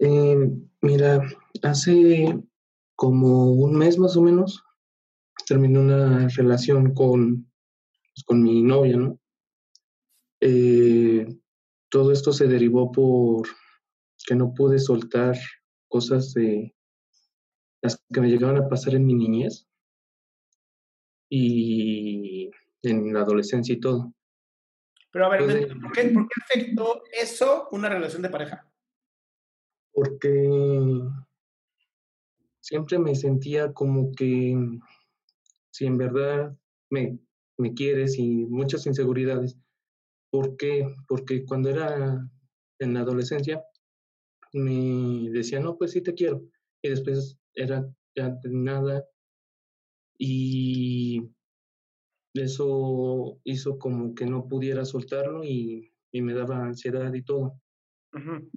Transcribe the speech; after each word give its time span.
Eh, 0.00 0.50
mira, 0.82 1.22
hace 1.62 2.38
como 2.94 3.52
un 3.52 3.76
mes 3.76 3.98
más 3.98 4.16
o 4.16 4.22
menos 4.22 4.62
terminé 5.46 5.78
una 5.78 6.28
relación 6.28 6.94
con, 6.94 7.50
pues, 8.14 8.24
con 8.24 8.42
mi 8.42 8.62
novia, 8.62 8.96
¿no? 8.96 9.18
Eh, 10.40 11.26
todo 11.90 12.12
esto 12.12 12.32
se 12.32 12.46
derivó 12.46 12.92
por 12.92 13.48
que 14.26 14.34
no 14.34 14.52
pude 14.52 14.78
soltar 14.78 15.36
cosas 15.88 16.34
de 16.34 16.74
las 17.82 18.02
que 18.12 18.20
me 18.20 18.28
llegaban 18.28 18.58
a 18.58 18.68
pasar 18.68 18.94
en 18.94 19.06
mi 19.06 19.14
niñez 19.14 19.66
y 21.30 22.50
en 22.82 23.12
la 23.12 23.20
adolescencia 23.20 23.74
y 23.74 23.80
todo. 23.80 24.12
Pero 25.10 25.26
a 25.26 25.28
ver, 25.30 25.42
Entonces- 25.42 25.74
¿por 25.82 25.92
qué, 25.92 26.02
por 26.10 26.28
qué 26.28 26.34
afectó 26.44 27.02
eso 27.12 27.68
una 27.72 27.88
relación 27.88 28.22
de 28.22 28.28
pareja? 28.28 28.67
Porque 29.98 30.48
siempre 32.60 33.00
me 33.00 33.16
sentía 33.16 33.72
como 33.72 34.12
que 34.12 34.56
si 35.72 35.86
en 35.86 35.98
verdad 35.98 36.56
me, 36.88 37.18
me 37.56 37.74
quieres 37.74 38.16
y 38.16 38.46
muchas 38.46 38.86
inseguridades. 38.86 39.58
¿Por 40.30 40.56
qué? 40.56 40.86
Porque 41.08 41.44
cuando 41.44 41.70
era 41.70 42.30
en 42.78 42.94
la 42.94 43.00
adolescencia 43.00 43.64
me 44.52 45.30
decía, 45.32 45.58
no, 45.58 45.76
pues 45.76 45.90
sí 45.90 46.00
te 46.00 46.14
quiero. 46.14 46.44
Y 46.80 46.90
después 46.90 47.36
era 47.54 47.84
ya 48.14 48.38
nada. 48.44 49.04
Y 50.16 51.28
eso 52.34 53.40
hizo 53.42 53.80
como 53.80 54.14
que 54.14 54.26
no 54.26 54.46
pudiera 54.46 54.84
soltarlo 54.84 55.42
y, 55.42 55.92
y 56.12 56.22
me 56.22 56.34
daba 56.34 56.64
ansiedad 56.66 57.12
y 57.12 57.22
todo 57.22 57.60
Ujú. 58.12 58.48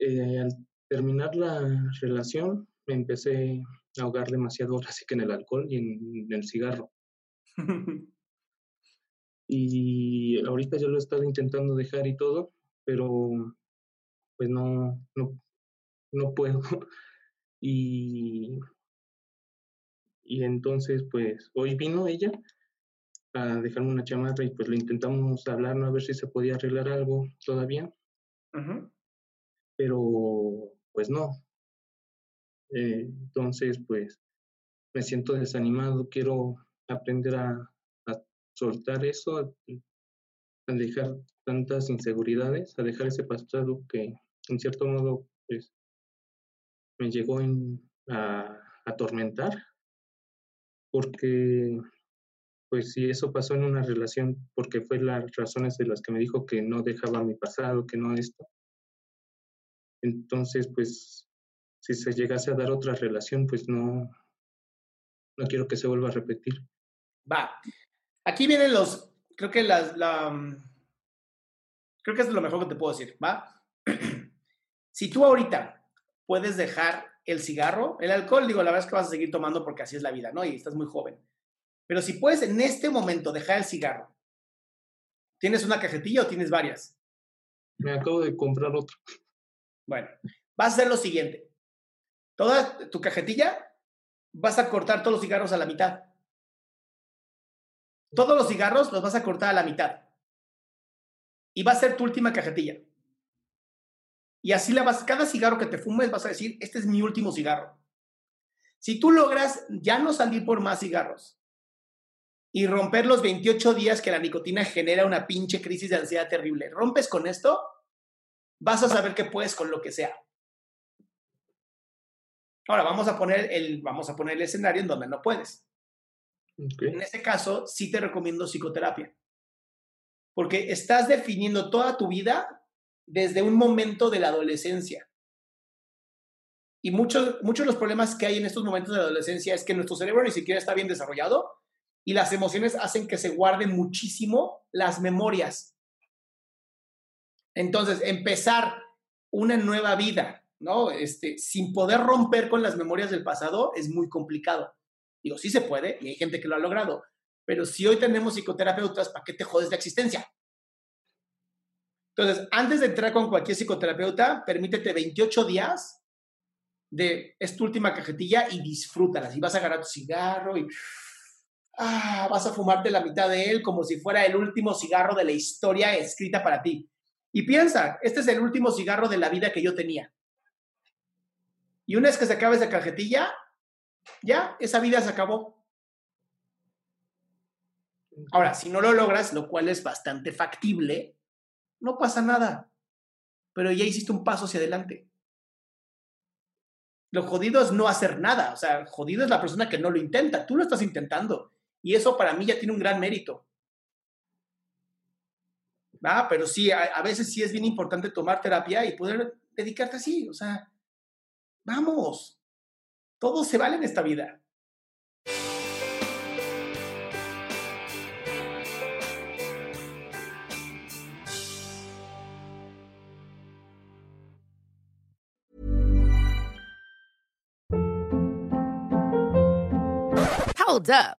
Eh, 0.00 0.40
al 0.40 0.66
terminar 0.88 1.34
la 1.36 1.92
relación 2.00 2.68
me 2.86 2.94
empecé 2.94 3.62
a 3.98 4.02
ahogar 4.02 4.28
demasiado 4.28 4.74
ahora 4.74 4.90
sí 4.92 5.04
que 5.06 5.14
en 5.14 5.20
el 5.22 5.30
alcohol 5.30 5.66
y 5.68 5.76
en, 5.76 6.24
en 6.24 6.32
el 6.32 6.44
cigarro. 6.44 6.90
Y 9.52 10.40
ahorita 10.46 10.76
yo 10.76 10.86
lo 10.86 10.94
he 10.94 10.98
estado 10.98 11.24
intentando 11.24 11.74
dejar 11.74 12.06
y 12.06 12.16
todo, 12.16 12.52
pero 12.84 13.56
pues 14.36 14.48
no, 14.48 15.04
no, 15.16 15.40
no 16.12 16.34
puedo. 16.34 16.60
Y, 17.62 18.58
y 20.24 20.44
entonces 20.44 21.04
pues 21.10 21.50
hoy 21.52 21.74
vino 21.74 22.08
ella 22.08 22.32
a 23.34 23.60
dejarme 23.60 23.90
una 23.90 24.02
chamarra 24.02 24.42
y 24.44 24.48
pues 24.48 24.66
le 24.66 24.76
intentamos 24.76 25.46
hablar, 25.46 25.76
¿no? 25.76 25.84
A 25.84 25.90
ver 25.90 26.00
si 26.00 26.14
se 26.14 26.26
podía 26.26 26.54
arreglar 26.54 26.88
algo 26.88 27.26
todavía. 27.44 27.92
Pero 29.80 30.74
pues 30.92 31.08
no. 31.08 31.30
Eh, 32.68 33.00
entonces, 33.00 33.80
pues 33.86 34.20
me 34.94 35.00
siento 35.00 35.32
desanimado, 35.32 36.06
quiero 36.10 36.56
aprender 36.86 37.34
a, 37.36 37.66
soltar 38.54 39.06
eso, 39.06 39.38
a, 39.38 39.50
dejar 40.66 41.16
tantas 41.46 41.88
inseguridades, 41.88 42.78
a 42.78 42.82
dejar 42.82 43.06
ese 43.06 43.24
pasado 43.24 43.82
que 43.88 44.12
en 44.48 44.60
cierto 44.60 44.86
modo 44.86 45.26
pues 45.48 45.72
me 46.98 47.10
llegó 47.10 47.40
a 48.10 48.60
atormentar, 48.84 49.54
porque 50.92 51.80
pues 52.68 52.92
si 52.92 53.08
eso 53.08 53.32
pasó 53.32 53.54
en 53.54 53.64
una 53.64 53.82
relación, 53.82 54.36
porque 54.54 54.82
fue 54.82 54.98
las 54.98 55.34
razones 55.34 55.78
de 55.78 55.86
las 55.86 56.02
que 56.02 56.12
me 56.12 56.18
dijo 56.18 56.44
que 56.44 56.60
no 56.60 56.82
dejaba 56.82 57.24
mi 57.24 57.34
pasado, 57.34 57.86
que 57.86 57.96
no 57.96 58.12
esto, 58.12 58.46
entonces, 60.02 60.68
pues, 60.74 61.28
si 61.80 61.94
se 61.94 62.12
llegase 62.12 62.50
a 62.50 62.54
dar 62.54 62.70
otra 62.70 62.94
relación, 62.94 63.46
pues 63.46 63.68
no, 63.68 64.10
no 65.36 65.46
quiero 65.46 65.66
que 65.66 65.76
se 65.76 65.86
vuelva 65.86 66.08
a 66.08 66.12
repetir. 66.12 66.54
Va. 67.30 67.50
Aquí 68.24 68.46
vienen 68.46 68.72
los. 68.72 69.12
Creo 69.36 69.50
que 69.50 69.62
las. 69.62 69.96
La, 69.96 70.30
mm, 70.30 70.62
creo 72.02 72.16
que 72.16 72.22
es 72.22 72.28
lo 72.28 72.40
mejor 72.40 72.60
que 72.60 72.74
te 72.74 72.78
puedo 72.78 72.96
decir. 72.96 73.16
Va. 73.22 73.62
si 74.92 75.10
tú 75.10 75.24
ahorita 75.24 75.88
puedes 76.26 76.56
dejar 76.56 77.06
el 77.24 77.40
cigarro, 77.40 77.98
el 78.00 78.10
alcohol, 78.10 78.46
digo, 78.46 78.62
la 78.62 78.70
verdad 78.70 78.84
es 78.84 78.90
que 78.90 78.96
vas 78.96 79.06
a 79.06 79.10
seguir 79.10 79.30
tomando 79.30 79.64
porque 79.64 79.82
así 79.82 79.96
es 79.96 80.02
la 80.02 80.10
vida, 80.10 80.32
¿no? 80.32 80.44
Y 80.44 80.56
estás 80.56 80.74
muy 80.74 80.86
joven. 80.86 81.18
Pero 81.86 82.02
si 82.02 82.14
puedes 82.14 82.42
en 82.42 82.60
este 82.60 82.88
momento 82.88 83.32
dejar 83.32 83.58
el 83.58 83.64
cigarro, 83.64 84.14
¿tienes 85.38 85.64
una 85.64 85.80
cajetilla 85.80 86.22
o 86.22 86.26
tienes 86.26 86.50
varias? 86.50 86.96
Me 87.78 87.92
acabo 87.92 88.20
de 88.20 88.36
comprar 88.36 88.74
otro. 88.76 88.96
Bueno, 89.90 90.08
vas 90.56 90.70
a 90.70 90.74
hacer 90.74 90.86
lo 90.86 90.96
siguiente. 90.96 91.50
Toda 92.36 92.88
tu 92.90 93.00
cajetilla, 93.00 93.74
vas 94.32 94.56
a 94.60 94.70
cortar 94.70 95.02
todos 95.02 95.14
los 95.14 95.20
cigarros 95.20 95.50
a 95.50 95.56
la 95.56 95.66
mitad. 95.66 96.04
Todos 98.14 98.38
los 98.38 98.46
cigarros 98.46 98.92
los 98.92 99.02
vas 99.02 99.16
a 99.16 99.24
cortar 99.24 99.50
a 99.50 99.52
la 99.52 99.64
mitad. 99.64 100.02
Y 101.54 101.64
va 101.64 101.72
a 101.72 101.74
ser 101.74 101.96
tu 101.96 102.04
última 102.04 102.32
cajetilla. 102.32 102.80
Y 104.42 104.52
así 104.52 104.72
la 104.72 104.84
vas, 104.84 105.02
cada 105.02 105.26
cigarro 105.26 105.58
que 105.58 105.66
te 105.66 105.76
fumes 105.76 106.08
vas 106.08 106.24
a 106.24 106.28
decir, 106.28 106.56
este 106.60 106.78
es 106.78 106.86
mi 106.86 107.02
último 107.02 107.32
cigarro. 107.32 107.76
Si 108.78 109.00
tú 109.00 109.10
logras 109.10 109.66
ya 109.70 109.98
no 109.98 110.12
salir 110.12 110.44
por 110.44 110.60
más 110.60 110.78
cigarros 110.78 111.36
y 112.52 112.68
romper 112.68 113.06
los 113.06 113.22
28 113.22 113.74
días 113.74 114.00
que 114.00 114.12
la 114.12 114.20
nicotina 114.20 114.64
genera 114.64 115.04
una 115.04 115.26
pinche 115.26 115.60
crisis 115.60 115.90
de 115.90 115.96
ansiedad 115.96 116.28
terrible, 116.28 116.70
rompes 116.70 117.08
con 117.08 117.26
esto, 117.26 117.60
vas 118.60 118.82
a 118.82 118.88
saber 118.88 119.14
que 119.14 119.24
puedes 119.24 119.54
con 119.54 119.70
lo 119.70 119.80
que 119.80 119.90
sea. 119.90 120.14
Ahora 122.68 122.84
vamos 122.84 123.08
a 123.08 123.18
poner 123.18 123.50
el, 123.52 123.82
vamos 123.82 124.08
a 124.08 124.14
poner 124.14 124.36
el 124.36 124.42
escenario 124.42 124.82
en 124.82 124.88
donde 124.88 125.08
no 125.08 125.20
puedes. 125.22 125.66
Ok. 126.56 126.82
En 126.82 127.00
ese 127.00 127.22
caso, 127.22 127.66
sí 127.66 127.90
te 127.90 127.98
recomiendo 127.98 128.46
psicoterapia. 128.46 129.12
Porque 130.34 130.70
estás 130.70 131.08
definiendo 131.08 131.70
toda 131.70 131.96
tu 131.96 132.06
vida 132.06 132.64
desde 133.06 133.42
un 133.42 133.54
momento 133.54 134.10
de 134.10 134.20
la 134.20 134.28
adolescencia. 134.28 135.10
Y 136.82 136.92
muchos, 136.92 137.42
muchos 137.42 137.66
de 137.66 137.72
los 137.72 137.76
problemas 137.76 138.14
que 138.14 138.26
hay 138.26 138.38
en 138.38 138.46
estos 138.46 138.64
momentos 138.64 138.94
de 138.94 139.00
adolescencia 139.00 139.54
es 139.54 139.64
que 139.64 139.74
nuestro 139.74 139.96
cerebro 139.96 140.22
ni 140.22 140.30
siquiera 140.30 140.58
está 140.58 140.74
bien 140.74 140.88
desarrollado 140.88 141.50
y 142.06 142.14
las 142.14 142.32
emociones 142.32 142.74
hacen 142.74 143.06
que 143.06 143.18
se 143.18 143.30
guarden 143.30 143.76
muchísimo 143.76 144.64
las 144.72 145.00
memorias. 145.00 145.76
Entonces, 147.60 148.00
empezar 148.02 148.82
una 149.30 149.58
nueva 149.58 149.94
vida, 149.94 150.42
¿no? 150.60 150.90
Este, 150.90 151.36
sin 151.36 151.74
poder 151.74 152.00
romper 152.00 152.48
con 152.48 152.62
las 152.62 152.74
memorias 152.74 153.10
del 153.10 153.22
pasado 153.22 153.72
es 153.76 153.90
muy 153.90 154.08
complicado. 154.08 154.74
Digo, 155.22 155.36
sí 155.36 155.50
se 155.50 155.60
puede 155.60 155.98
y 156.00 156.08
hay 156.08 156.14
gente 156.14 156.40
que 156.40 156.48
lo 156.48 156.56
ha 156.56 156.58
logrado, 156.58 157.02
pero 157.44 157.66
si 157.66 157.86
hoy 157.86 157.96
tenemos 157.96 158.34
psicoterapeutas, 158.34 159.10
¿para 159.10 159.24
qué 159.24 159.34
te 159.34 159.44
jodes 159.44 159.68
la 159.68 159.76
existencia? 159.76 160.26
Entonces, 162.16 162.48
antes 162.50 162.80
de 162.80 162.86
entrar 162.86 163.12
con 163.12 163.28
cualquier 163.28 163.54
psicoterapeuta, 163.54 164.42
permítete 164.46 164.94
28 164.94 165.44
días 165.44 166.02
de 166.90 167.36
es 167.38 167.56
tu 167.56 167.64
última 167.64 167.92
cajetilla 167.92 168.48
y 168.50 168.62
disfrútala. 168.62 169.30
Y 169.36 169.38
vas 169.38 169.54
a 169.54 169.58
agarrar 169.58 169.82
tu 169.82 169.86
cigarro 169.86 170.56
y 170.56 170.66
ah, 171.76 172.26
vas 172.30 172.46
a 172.46 172.54
fumarte 172.54 172.90
la 172.90 173.04
mitad 173.04 173.28
de 173.28 173.50
él 173.50 173.60
como 173.62 173.84
si 173.84 174.00
fuera 174.00 174.24
el 174.24 174.34
último 174.34 174.72
cigarro 174.72 175.14
de 175.14 175.24
la 175.24 175.32
historia 175.32 175.94
escrita 175.94 176.42
para 176.42 176.62
ti. 176.62 176.90
Y 177.32 177.42
piensa, 177.42 177.98
este 178.02 178.20
es 178.20 178.28
el 178.28 178.40
último 178.40 178.70
cigarro 178.72 179.08
de 179.08 179.18
la 179.18 179.28
vida 179.28 179.52
que 179.52 179.62
yo 179.62 179.74
tenía. 179.74 180.12
Y 181.86 181.96
una 181.96 182.08
vez 182.08 182.18
que 182.18 182.26
se 182.26 182.32
acabe 182.32 182.56
esa 182.56 182.68
cajetilla, 182.68 183.32
ya, 184.22 184.56
esa 184.60 184.80
vida 184.80 185.00
se 185.00 185.10
acabó. 185.10 185.64
Ahora, 188.32 188.54
si 188.54 188.68
no 188.68 188.80
lo 188.80 188.92
logras, 188.92 189.32
lo 189.32 189.48
cual 189.48 189.68
es 189.68 189.82
bastante 189.82 190.32
factible, 190.32 191.16
no 191.80 191.98
pasa 191.98 192.22
nada. 192.22 192.70
Pero 193.52 193.72
ya 193.72 193.84
hiciste 193.84 194.12
un 194.12 194.24
paso 194.24 194.44
hacia 194.44 194.60
adelante. 194.60 195.08
Lo 197.12 197.24
jodido 197.24 197.60
es 197.60 197.72
no 197.72 197.88
hacer 197.88 198.20
nada. 198.20 198.52
O 198.52 198.56
sea, 198.56 198.86
jodido 198.86 199.24
es 199.24 199.30
la 199.30 199.40
persona 199.40 199.68
que 199.68 199.78
no 199.78 199.90
lo 199.90 199.98
intenta. 199.98 200.46
Tú 200.46 200.56
lo 200.56 200.62
estás 200.62 200.82
intentando. 200.82 201.52
Y 201.82 201.94
eso 201.94 202.16
para 202.16 202.34
mí 202.34 202.46
ya 202.46 202.58
tiene 202.58 202.72
un 202.72 202.78
gran 202.78 203.00
mérito. 203.00 203.46
¿Va? 206.04 206.26
Pero 206.28 206.46
sí, 206.46 206.70
a, 206.70 207.02
veces 207.02 207.32
sí 207.32 207.42
es 207.42 207.52
bien 207.52 207.64
importante 207.64 208.10
tomar 208.10 208.40
terapia 208.40 208.84
y 208.84 208.96
poder 208.96 209.36
dedicarte 209.52 209.96
así. 209.96 210.28
O 210.28 210.32
sea, 210.32 210.70
vamos. 211.64 212.38
Todo 213.18 213.44
se 213.44 213.58
vale 213.58 213.76
en 213.76 213.84
esta 213.84 214.02
vida. 214.02 214.40
Hold 230.70 230.90
up. 230.90 231.19